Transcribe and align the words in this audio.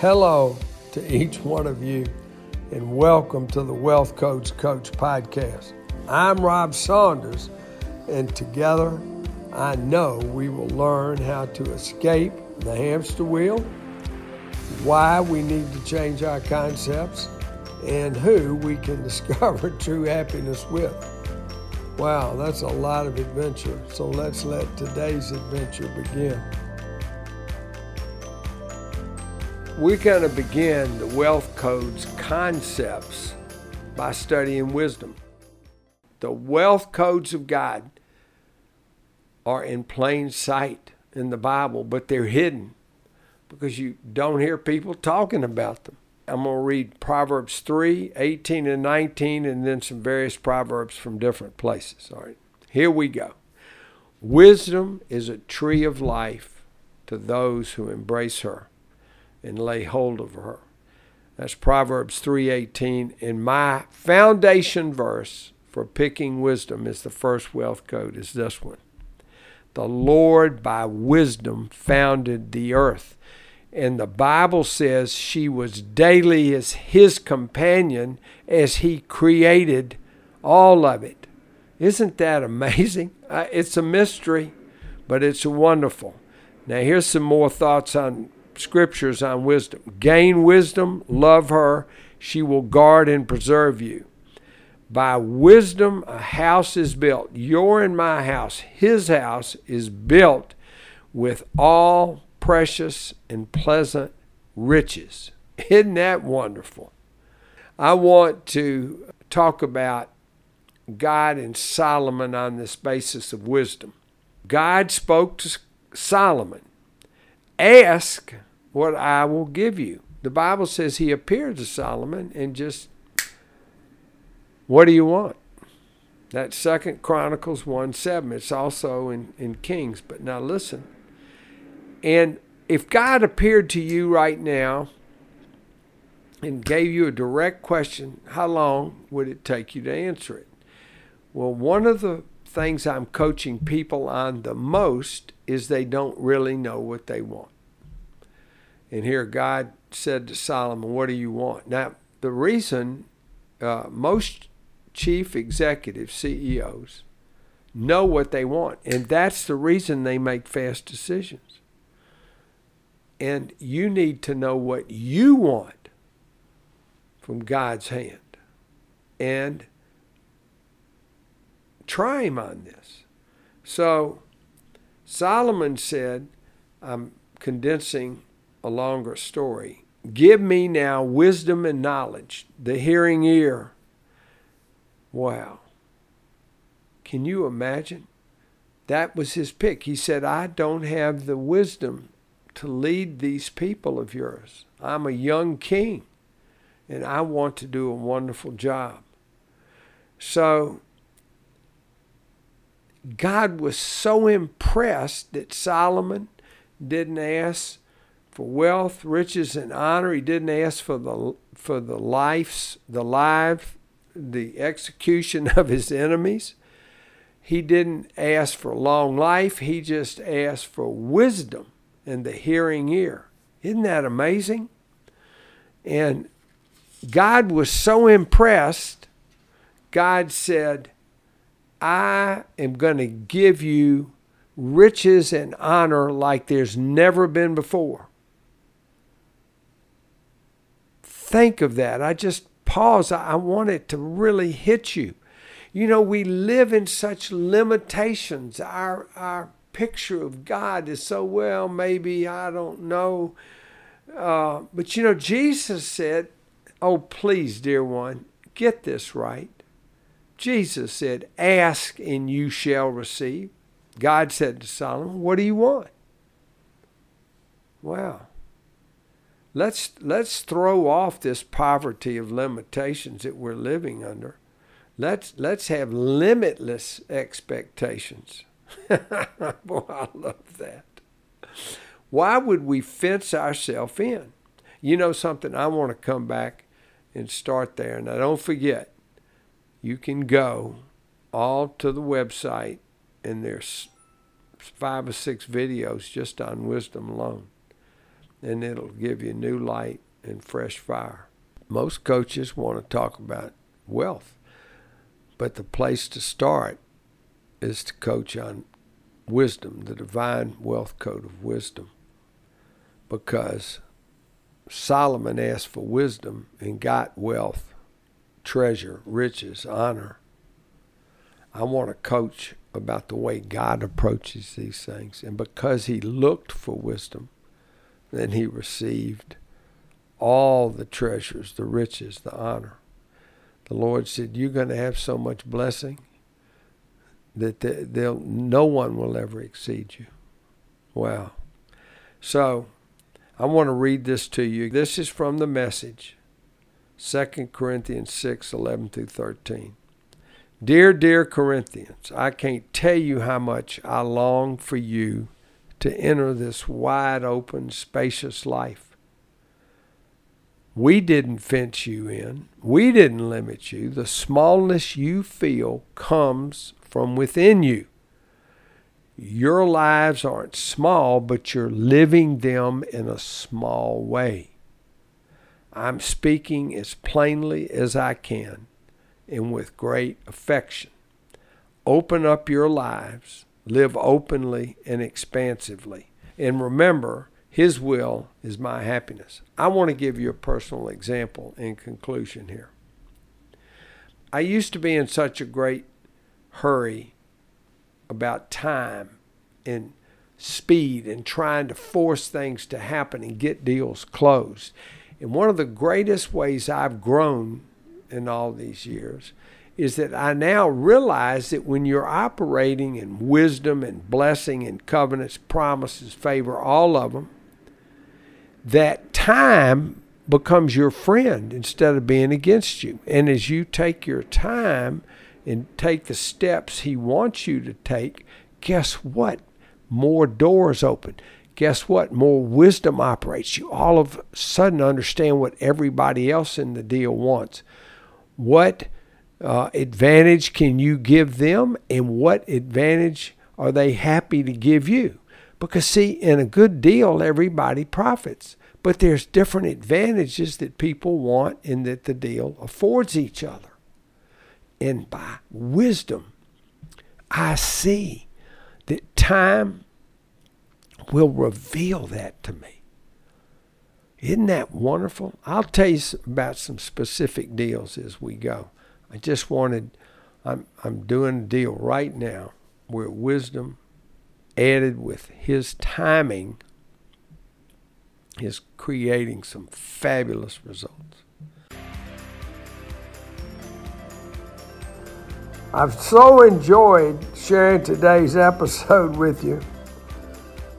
Hello 0.00 0.56
to 0.92 1.12
each 1.12 1.40
one 1.40 1.66
of 1.66 1.82
you, 1.82 2.06
and 2.70 2.96
welcome 2.96 3.48
to 3.48 3.64
the 3.64 3.74
Wealth 3.74 4.14
Coach 4.14 4.56
Coach 4.56 4.92
podcast. 4.92 5.72
I'm 6.06 6.36
Rob 6.36 6.72
Saunders, 6.72 7.50
and 8.08 8.32
together 8.36 8.96
I 9.52 9.74
know 9.74 10.18
we 10.18 10.50
will 10.50 10.68
learn 10.68 11.16
how 11.16 11.46
to 11.46 11.72
escape 11.72 12.32
the 12.60 12.76
hamster 12.76 13.24
wheel, 13.24 13.58
why 14.84 15.20
we 15.20 15.42
need 15.42 15.72
to 15.72 15.84
change 15.84 16.22
our 16.22 16.38
concepts, 16.42 17.26
and 17.84 18.16
who 18.16 18.54
we 18.54 18.76
can 18.76 19.02
discover 19.02 19.70
true 19.70 20.04
happiness 20.04 20.64
with. 20.70 20.94
Wow, 21.98 22.36
that's 22.36 22.62
a 22.62 22.68
lot 22.68 23.08
of 23.08 23.18
adventure. 23.18 23.82
So 23.92 24.08
let's 24.08 24.44
let 24.44 24.76
today's 24.76 25.32
adventure 25.32 25.88
begin. 25.88 26.40
We're 29.78 29.96
going 29.96 30.22
to 30.22 30.28
begin 30.28 30.98
the 30.98 31.06
Wealth 31.06 31.54
Code's 31.54 32.06
concepts 32.16 33.34
by 33.94 34.10
studying 34.10 34.72
wisdom. 34.72 35.14
The 36.18 36.32
wealth 36.32 36.90
codes 36.90 37.32
of 37.32 37.46
God 37.46 37.88
are 39.46 39.62
in 39.62 39.84
plain 39.84 40.30
sight 40.30 40.90
in 41.12 41.30
the 41.30 41.36
Bible, 41.36 41.84
but 41.84 42.08
they're 42.08 42.24
hidden 42.24 42.74
because 43.48 43.78
you 43.78 43.98
don't 44.12 44.40
hear 44.40 44.58
people 44.58 44.94
talking 44.94 45.44
about 45.44 45.84
them. 45.84 45.96
I'm 46.26 46.42
going 46.42 46.56
to 46.56 46.60
read 46.60 46.98
Proverbs 46.98 47.60
3 47.60 48.14
18 48.16 48.66
and 48.66 48.82
19, 48.82 49.46
and 49.46 49.64
then 49.64 49.80
some 49.80 50.02
various 50.02 50.36
proverbs 50.36 50.96
from 50.96 51.20
different 51.20 51.56
places. 51.56 52.10
All 52.12 52.22
right, 52.22 52.38
here 52.68 52.90
we 52.90 53.06
go. 53.06 53.34
Wisdom 54.20 55.02
is 55.08 55.28
a 55.28 55.38
tree 55.38 55.84
of 55.84 56.00
life 56.00 56.64
to 57.06 57.16
those 57.16 57.74
who 57.74 57.90
embrace 57.90 58.40
her 58.40 58.67
and 59.42 59.58
lay 59.58 59.84
hold 59.84 60.20
of 60.20 60.34
her. 60.34 60.60
That's 61.36 61.54
Proverbs 61.54 62.20
3:18 62.20 63.14
and 63.20 63.44
my 63.44 63.84
foundation 63.90 64.92
verse 64.92 65.52
for 65.68 65.84
picking 65.84 66.40
wisdom 66.40 66.86
is 66.86 67.02
the 67.02 67.10
first 67.10 67.54
wealth 67.54 67.86
code 67.86 68.16
is 68.16 68.32
this 68.32 68.62
one. 68.62 68.78
The 69.74 69.86
Lord 69.88 70.62
by 70.62 70.84
wisdom 70.86 71.68
founded 71.70 72.52
the 72.52 72.74
earth 72.74 73.16
and 73.72 74.00
the 74.00 74.06
Bible 74.06 74.64
says 74.64 75.12
she 75.12 75.48
was 75.48 75.82
daily 75.82 76.54
as 76.54 76.72
his 76.72 77.18
companion 77.18 78.18
as 78.46 78.76
he 78.76 79.00
created 79.00 79.96
all 80.42 80.86
of 80.86 81.04
it. 81.04 81.26
Isn't 81.78 82.18
that 82.18 82.42
amazing? 82.42 83.12
Uh, 83.28 83.46
it's 83.52 83.76
a 83.76 83.82
mystery, 83.82 84.52
but 85.06 85.22
it's 85.22 85.44
wonderful. 85.44 86.14
Now, 86.66 86.80
here's 86.80 87.06
some 87.06 87.22
more 87.22 87.50
thoughts 87.50 87.94
on 87.94 88.30
scriptures 88.60 89.22
on 89.22 89.44
wisdom. 89.44 89.96
Gain 89.98 90.42
wisdom, 90.42 91.04
love 91.08 91.48
her, 91.50 91.86
she 92.18 92.42
will 92.42 92.62
guard 92.62 93.08
and 93.08 93.28
preserve 93.28 93.80
you. 93.80 94.06
By 94.90 95.16
wisdom, 95.16 96.02
a 96.06 96.18
house 96.18 96.76
is 96.76 96.94
built. 96.94 97.30
Your 97.34 97.82
and 97.82 97.96
my 97.96 98.24
house, 98.24 98.60
his 98.60 99.08
house, 99.08 99.56
is 99.66 99.90
built 99.90 100.54
with 101.12 101.44
all 101.58 102.24
precious 102.40 103.12
and 103.28 103.50
pleasant 103.52 104.12
riches. 104.56 105.30
Isn't 105.70 105.94
that 105.94 106.24
wonderful? 106.24 106.92
I 107.78 107.94
want 107.94 108.46
to 108.46 109.12
talk 109.30 109.62
about 109.62 110.10
God 110.96 111.36
and 111.36 111.56
Solomon 111.56 112.34
on 112.34 112.56
this 112.56 112.76
basis 112.76 113.32
of 113.32 113.46
wisdom. 113.46 113.92
God 114.46 114.90
spoke 114.90 115.36
to 115.38 115.58
Solomon 115.92 116.62
Ask 117.58 118.34
what 118.72 118.94
I 118.94 119.24
will 119.24 119.46
give 119.46 119.78
you. 119.78 120.02
The 120.22 120.30
Bible 120.30 120.66
says 120.66 120.98
he 120.98 121.10
appeared 121.10 121.56
to 121.58 121.64
Solomon 121.64 122.32
and 122.34 122.54
just, 122.54 122.88
what 124.66 124.86
do 124.86 124.92
you 124.92 125.04
want? 125.04 125.36
That's 126.30 126.56
Second 126.56 127.00
Chronicles 127.02 127.64
1 127.64 127.92
7. 127.94 128.32
It's 128.32 128.52
also 128.52 129.08
in, 129.08 129.32
in 129.38 129.56
Kings. 129.56 130.02
But 130.06 130.20
now 130.20 130.40
listen. 130.40 130.84
And 132.02 132.38
if 132.68 132.88
God 132.90 133.22
appeared 133.22 133.70
to 133.70 133.80
you 133.80 134.08
right 134.08 134.38
now 134.38 134.90
and 136.42 136.64
gave 136.64 136.92
you 136.92 137.06
a 137.06 137.12
direct 137.12 137.62
question, 137.62 138.20
how 138.28 138.46
long 138.46 139.06
would 139.10 139.28
it 139.28 139.44
take 139.44 139.74
you 139.74 139.82
to 139.82 139.92
answer 139.92 140.36
it? 140.36 140.48
Well, 141.32 141.54
one 141.54 141.86
of 141.86 142.00
the 142.00 142.24
things 142.44 142.86
I'm 142.86 143.06
coaching 143.06 143.58
people 143.58 144.08
on 144.08 144.42
the 144.42 144.54
most 144.54 145.32
is 145.46 145.68
they 145.68 145.84
don't 145.84 146.18
really 146.18 146.56
know 146.56 146.78
what 146.78 147.06
they 147.06 147.22
want. 147.22 147.50
And 148.90 149.04
here 149.04 149.24
God 149.24 149.72
said 149.90 150.28
to 150.28 150.34
Solomon, 150.34 150.94
What 150.94 151.06
do 151.06 151.14
you 151.14 151.30
want? 151.30 151.68
Now, 151.68 151.94
the 152.20 152.30
reason 152.30 153.04
uh, 153.60 153.84
most 153.90 154.48
chief 154.94 155.36
executive 155.36 156.10
CEOs 156.10 157.02
know 157.74 158.04
what 158.04 158.30
they 158.30 158.44
want, 158.44 158.78
and 158.84 159.06
that's 159.06 159.46
the 159.46 159.54
reason 159.54 160.02
they 160.02 160.18
make 160.18 160.48
fast 160.48 160.86
decisions. 160.86 161.60
And 163.20 163.52
you 163.58 163.90
need 163.90 164.22
to 164.22 164.34
know 164.34 164.56
what 164.56 164.90
you 164.90 165.34
want 165.34 165.88
from 167.18 167.40
God's 167.40 167.88
hand. 167.88 168.18
And 169.18 169.66
try 171.86 172.22
him 172.22 172.38
on 172.38 172.64
this. 172.64 173.02
So 173.64 174.22
Solomon 175.04 175.76
said, 175.76 176.28
I'm 176.80 177.12
condensing 177.40 178.22
a 178.62 178.70
longer 178.70 179.16
story. 179.16 179.84
Give 180.12 180.40
me 180.40 180.68
now 180.68 181.02
wisdom 181.02 181.66
and 181.66 181.82
knowledge, 181.82 182.46
the 182.58 182.78
hearing 182.78 183.24
ear. 183.24 183.72
Wow. 185.12 185.60
Can 187.04 187.24
you 187.24 187.46
imagine? 187.46 188.06
That 188.86 189.16
was 189.16 189.34
his 189.34 189.52
pick. 189.52 189.84
He 189.84 189.96
said, 189.96 190.24
I 190.24 190.46
don't 190.46 190.82
have 190.82 191.26
the 191.26 191.36
wisdom 191.36 192.08
to 192.54 192.66
lead 192.66 193.18
these 193.18 193.48
people 193.48 193.98
of 193.98 194.14
yours. 194.14 194.64
I'm 194.80 195.06
a 195.06 195.10
young 195.10 195.58
king 195.58 196.04
and 196.88 197.04
I 197.04 197.20
want 197.20 197.56
to 197.58 197.66
do 197.66 197.90
a 197.90 197.94
wonderful 197.94 198.52
job. 198.52 199.02
So 200.18 200.80
God 203.16 203.60
was 203.60 203.78
so 203.78 204.26
impressed 204.26 205.32
that 205.32 205.52
Solomon 205.52 206.28
didn't 206.84 207.18
ask 207.18 207.78
for 208.38 208.46
wealth, 208.46 209.04
riches, 209.04 209.56
and 209.56 209.72
honor. 209.72 210.12
He 210.12 210.20
didn't 210.20 210.48
ask 210.48 210.84
for 210.84 210.96
the 210.96 211.34
for 211.56 211.80
the 211.80 211.98
lives, 211.98 212.78
the 212.88 213.02
life, 213.02 213.76
the 214.14 214.60
execution 214.60 215.48
of 215.56 215.66
his 215.66 215.90
enemies. 215.90 216.54
He 217.42 217.62
didn't 217.62 218.12
ask 218.16 218.56
for 218.56 218.76
long 218.76 219.16
life. 219.16 219.58
He 219.58 219.80
just 219.80 220.20
asked 220.20 220.66
for 220.66 220.88
wisdom 220.88 221.72
and 222.06 222.24
the 222.24 222.30
hearing 222.30 222.88
ear. 222.90 223.26
Isn't 223.64 223.82
that 223.82 224.04
amazing? 224.04 224.68
And 225.84 226.28
God 227.10 227.50
was 227.50 227.68
so 227.68 228.06
impressed, 228.06 229.08
God 229.90 230.30
said, 230.30 230.92
I 231.82 232.44
am 232.56 232.74
going 232.74 232.98
to 232.98 233.08
give 233.08 233.62
you 233.62 234.12
riches 234.56 235.32
and 235.32 235.56
honor 235.56 236.12
like 236.12 236.46
there's 236.46 236.76
never 236.76 237.26
been 237.26 237.56
before. 237.56 238.08
Think 241.28 241.60
of 241.60 241.74
that. 241.74 242.00
I 242.00 242.14
just 242.14 242.46
pause. 242.64 243.12
I 243.12 243.34
want 243.34 243.68
it 243.68 243.86
to 243.90 243.98
really 243.98 244.52
hit 244.52 244.96
you. 244.96 245.14
You 245.74 245.86
know, 245.86 246.00
we 246.00 246.24
live 246.24 246.72
in 246.72 246.86
such 246.86 247.30
limitations. 247.30 248.60
Our, 248.60 249.08
our 249.14 249.50
picture 249.74 250.22
of 250.22 250.46
God 250.46 250.88
is 250.88 251.02
so 251.02 251.22
well, 251.26 251.68
maybe, 251.68 252.26
I 252.26 252.50
don't 252.50 252.80
know. 252.80 253.34
Uh, 254.16 254.62
but 254.72 254.96
you 254.96 255.02
know, 255.02 255.12
Jesus 255.12 255.86
said, 255.86 256.28
Oh, 256.80 256.96
please, 256.96 257.60
dear 257.60 257.84
one, 257.84 258.24
get 258.54 258.84
this 258.84 259.14
right. 259.14 259.50
Jesus 260.38 260.94
said, 260.94 261.28
Ask 261.36 261.98
and 261.98 262.30
you 262.30 262.48
shall 262.48 262.88
receive. 262.88 263.50
God 263.98 264.32
said 264.32 264.62
to 264.62 264.66
Solomon, 264.66 265.20
What 265.20 265.36
do 265.36 265.42
you 265.42 265.56
want? 265.56 265.88
Wow. 267.82 268.27
Let's, 269.58 269.90
let's 270.00 270.42
throw 270.42 270.86
off 270.86 271.18
this 271.18 271.42
poverty 271.42 272.16
of 272.16 272.30
limitations 272.30 273.24
that 273.24 273.34
we're 273.34 273.56
living 273.56 274.04
under. 274.04 274.36
Let's, 274.96 275.34
let's 275.36 275.66
have 275.66 275.92
limitless 275.92 277.00
expectations. 277.10 278.44
Boy, 278.88 279.82
I 279.88 280.06
love 280.14 280.58
that. 280.58 280.84
Why 282.10 282.38
would 282.38 282.62
we 282.62 282.80
fence 282.80 283.34
ourselves 283.34 283.98
in? 283.98 284.32
You 284.80 284.96
know 284.96 285.10
something? 285.10 285.56
I 285.56 285.66
want 285.66 285.90
to 285.90 285.96
come 285.96 286.28
back 286.28 286.66
and 287.12 287.28
start 287.28 287.74
there. 287.74 288.00
Now, 288.00 288.16
don't 288.18 288.40
forget, 288.40 288.92
you 289.82 289.96
can 289.96 290.20
go 290.20 290.76
all 291.32 291.74
to 291.80 291.90
the 291.90 292.00
website, 292.00 292.78
and 293.24 293.44
there's 293.44 293.88
five 294.56 295.08
or 295.08 295.12
six 295.12 295.46
videos 295.46 296.08
just 296.08 296.40
on 296.40 296.68
wisdom 296.68 297.08
alone. 297.08 297.48
And 298.42 298.62
it'll 298.62 298.88
give 298.88 299.22
you 299.22 299.32
new 299.32 299.58
light 299.58 300.00
and 300.22 300.44
fresh 300.44 300.78
fire. 300.78 301.28
Most 301.68 302.04
coaches 302.04 302.56
want 302.56 302.78
to 302.78 302.96
talk 302.96 303.18
about 303.18 303.52
wealth, 303.86 304.36
but 305.36 305.54
the 305.54 305.64
place 305.64 306.08
to 306.08 306.20
start 306.20 306.78
is 307.60 307.84
to 307.84 307.94
coach 307.94 308.36
on 308.36 308.64
wisdom, 309.26 309.82
the 309.84 309.94
divine 309.94 310.56
wealth 310.60 310.98
code 310.98 311.24
of 311.24 311.42
wisdom. 311.42 311.90
Because 313.08 313.80
Solomon 314.70 315.38
asked 315.38 315.68
for 315.68 315.84
wisdom 315.84 316.48
and 316.60 316.80
got 316.80 317.16
wealth, 317.16 317.74
treasure, 318.44 319.00
riches, 319.04 319.66
honor. 319.66 320.18
I 321.54 321.64
want 321.64 321.88
to 321.88 321.94
coach 321.94 322.54
about 322.74 323.08
the 323.08 323.16
way 323.16 323.40
God 323.40 323.82
approaches 323.82 324.54
these 324.54 324.84
things. 324.84 325.22
And 325.22 325.36
because 325.36 325.86
he 325.86 326.00
looked 326.00 326.52
for 326.52 326.74
wisdom, 326.74 327.28
then 328.10 328.32
he 328.32 328.46
received 328.46 329.36
all 330.18 330.70
the 330.70 330.84
treasures, 330.84 331.52
the 331.52 331.64
riches, 331.64 332.20
the 332.20 332.34
honor. 332.34 332.78
The 333.66 333.74
Lord 333.74 334.08
said, 334.08 334.36
You're 334.36 334.50
going 334.50 334.68
to 334.68 334.76
have 334.76 334.98
so 334.98 335.18
much 335.18 335.44
blessing 335.44 336.00
that 337.36 337.60
they'll, 337.60 338.18
no 338.18 338.64
one 338.64 338.96
will 338.96 339.16
ever 339.16 339.40
exceed 339.40 339.96
you. 339.98 340.06
Wow. 340.94 341.32
So 342.20 342.66
I 343.38 343.46
want 343.46 343.68
to 343.68 343.72
read 343.72 344.04
this 344.04 344.26
to 344.28 344.42
you. 344.42 344.70
This 344.70 344.98
is 344.98 345.08
from 345.08 345.38
the 345.38 345.46
message 345.46 346.16
2 346.98 347.50
Corinthians 347.52 348.12
6 348.12 348.52
11 348.52 348.88
through 348.88 349.06
13. 349.06 349.76
Dear, 350.62 350.92
dear 350.92 351.24
Corinthians, 351.24 352.10
I 352.12 352.30
can't 352.30 352.72
tell 352.72 352.96
you 352.96 353.20
how 353.20 353.38
much 353.38 353.78
I 353.84 354.00
long 354.00 354.56
for 354.56 354.76
you 354.76 355.28
to 355.80 355.96
enter 355.98 356.34
this 356.34 356.68
wide 356.68 357.24
open, 357.24 357.70
spacious 357.70 358.44
life. 358.46 358.96
We 360.74 361.00
didn't 361.00 361.38
fence 361.38 361.86
you 361.86 362.08
in. 362.08 362.48
We 362.62 362.92
didn't 362.92 363.28
limit 363.28 363.72
you. 363.72 363.90
The 363.90 364.06
smallness 364.06 364.96
you 364.96 365.22
feel 365.22 365.82
comes 365.94 366.72
from 366.80 367.16
within 367.16 367.62
you. 367.62 367.86
Your 369.16 369.66
lives 369.66 370.24
aren't 370.24 370.54
small, 370.54 371.18
but 371.18 371.52
you're 371.52 371.70
living 371.70 372.38
them 372.38 372.84
in 372.92 373.08
a 373.08 373.18
small 373.18 374.04
way. 374.04 374.50
I'm 375.72 375.98
speaking 375.98 376.74
as 376.76 376.94
plainly 376.94 377.68
as 377.70 377.96
I 377.96 378.14
can 378.14 378.68
and 379.26 379.52
with 379.52 379.76
great 379.76 380.18
affection. 380.26 380.90
Open 381.84 382.24
up 382.24 382.48
your 382.48 382.68
lives, 382.68 383.44
live 383.70 383.96
openly 383.96 384.76
and 384.86 385.02
expansively. 385.02 386.10
And 386.36 386.60
remember, 386.60 387.30
His 387.50 387.80
will 387.80 388.28
is 388.42 388.58
my 388.58 388.82
happiness. 388.82 389.42
I 389.56 389.68
want 389.68 389.88
to 389.88 389.94
give 389.94 390.18
you 390.18 390.30
a 390.30 390.34
personal 390.34 390.88
example 390.88 391.54
in 391.56 391.76
conclusion 391.76 392.48
here. 392.48 392.70
I 394.32 394.40
used 394.40 394.72
to 394.74 394.78
be 394.78 394.94
in 394.94 395.08
such 395.08 395.40
a 395.40 395.46
great 395.46 395.86
hurry 396.50 397.14
about 398.10 398.50
time 398.50 399.18
and 399.64 399.92
speed 400.36 401.06
and 401.06 401.26
trying 401.26 401.68
to 401.68 401.74
force 401.74 402.28
things 402.28 402.66
to 402.66 402.78
happen 402.78 403.22
and 403.22 403.38
get 403.38 403.64
deals 403.64 404.04
closed. 404.04 404.72
And 405.20 405.32
one 405.32 405.48
of 405.48 405.56
the 405.56 405.64
greatest 405.64 406.32
ways 406.32 406.68
I've 406.68 407.00
grown 407.00 407.62
in 408.10 408.28
all 408.28 408.52
these 408.52 408.86
years 408.86 409.32
is 409.78 409.94
that 409.94 410.12
I 410.12 410.32
now 410.32 410.68
realize 410.68 411.50
that 411.50 411.64
when 411.64 411.84
you're 411.84 412.06
operating 412.06 412.96
in 412.96 413.28
wisdom 413.28 413.84
and 413.84 414.10
blessing 414.10 414.66
and 414.66 414.84
covenants, 414.84 415.36
promises, 415.36 416.12
favor, 416.12 416.58
all 416.58 416.96
of 416.96 417.12
them, 417.12 417.30
that 418.64 419.12
time 419.12 420.02
becomes 420.28 420.74
your 420.74 420.90
friend 420.90 421.54
instead 421.54 421.94
of 421.94 422.08
being 422.08 422.32
against 422.32 422.82
you. 422.82 422.98
And 423.06 423.28
as 423.28 423.48
you 423.48 423.64
take 423.64 424.04
your 424.04 424.24
time 424.24 425.04
and 425.46 425.66
take 425.78 426.06
the 426.06 426.14
steps 426.14 426.80
He 426.80 426.96
wants 426.96 427.46
you 427.46 427.60
to 427.60 427.72
take, 427.72 428.26
guess 428.60 428.94
what? 428.94 429.38
More 429.88 430.26
doors 430.26 430.82
open. 430.82 431.14
Guess 431.54 431.88
what? 431.88 432.12
More 432.12 432.44
wisdom 432.44 433.00
operates. 433.00 433.56
You 433.56 433.70
all 433.70 433.98
of 433.98 434.16
a 434.16 434.36
sudden 434.36 434.82
understand 434.82 435.40
what 435.40 435.54
everybody 435.60 436.32
else 436.32 436.58
in 436.58 436.74
the 436.74 436.82
deal 436.82 437.12
wants. 437.12 437.62
What 438.36 438.88
uh, 439.40 439.70
advantage 439.74 440.52
can 440.52 440.78
you 440.78 440.98
give 440.98 441.38
them, 441.38 441.76
and 441.88 442.08
what 442.08 442.48
advantage 442.48 443.34
are 443.56 443.72
they 443.72 443.92
happy 443.92 444.42
to 444.42 444.52
give 444.52 444.88
you? 444.88 445.18
Because, 445.60 445.86
see, 445.86 446.10
in 446.10 446.38
a 446.38 446.44
good 446.44 446.80
deal, 446.80 447.22
everybody 447.22 447.84
profits. 447.84 448.56
But 448.82 449.00
there's 449.00 449.26
different 449.26 449.66
advantages 449.66 450.58
that 450.58 450.78
people 450.78 451.18
want 451.18 451.58
and 451.64 451.84
that 451.84 452.04
the 452.04 452.14
deal 452.14 452.56
affords 452.60 453.18
each 453.18 453.42
other. 453.42 453.70
And 454.80 455.10
by 455.10 455.38
wisdom, 455.50 456.32
I 457.30 457.56
see 457.56 458.28
that 458.86 459.16
time 459.16 459.84
will 461.12 461.30
reveal 461.30 462.06
that 462.06 462.42
to 462.44 462.52
me. 462.52 462.82
Isn't 464.20 464.46
that 464.46 464.72
wonderful? 464.72 465.34
I'll 465.44 465.64
tell 465.64 465.88
you 465.88 466.00
about 466.26 466.56
some 466.56 466.78
specific 466.78 467.54
deals 467.54 467.98
as 467.98 468.20
we 468.20 468.34
go. 468.34 468.70
I 469.10 469.16
just 469.16 469.50
wanted, 469.50 469.90
I'm, 470.44 470.66
I'm 470.84 471.06
doing 471.06 471.38
a 471.38 471.42
deal 471.42 471.72
right 471.72 472.14
now 472.14 472.52
where 472.86 473.08
wisdom 473.08 473.78
added 474.56 474.98
with 474.98 475.28
his 475.28 475.74
timing 475.74 476.60
is 478.40 478.60
creating 478.76 479.42
some 479.42 479.66
fabulous 479.68 480.64
results. 480.64 481.22
I've 485.72 485.94
so 485.94 486.42
enjoyed 486.42 487.24
sharing 487.36 487.82
today's 487.82 488.36
episode 488.36 489.16
with 489.16 489.44
you. 489.44 489.60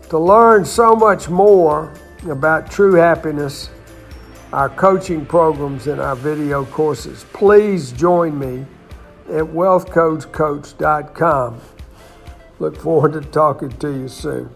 To 0.10 0.18
learn 0.18 0.66
so 0.66 0.96
much 0.96 1.30
more 1.30 1.94
about 2.28 2.72
true 2.72 2.94
happiness, 2.94 3.70
our 4.52 4.70
coaching 4.70 5.26
programs, 5.26 5.88
and 5.88 6.02
our 6.02 6.16
video 6.16 6.66
courses, 6.66 7.26
please 7.34 7.92
join 7.92 8.38
me 8.38 8.66
at 9.28 9.44
wealthcoachcoach.com. 9.44 11.62
Look 12.60 12.78
forward 12.78 13.14
to 13.14 13.22
talking 13.22 13.70
to 13.70 13.90
you 13.90 14.08
soon. 14.08 14.50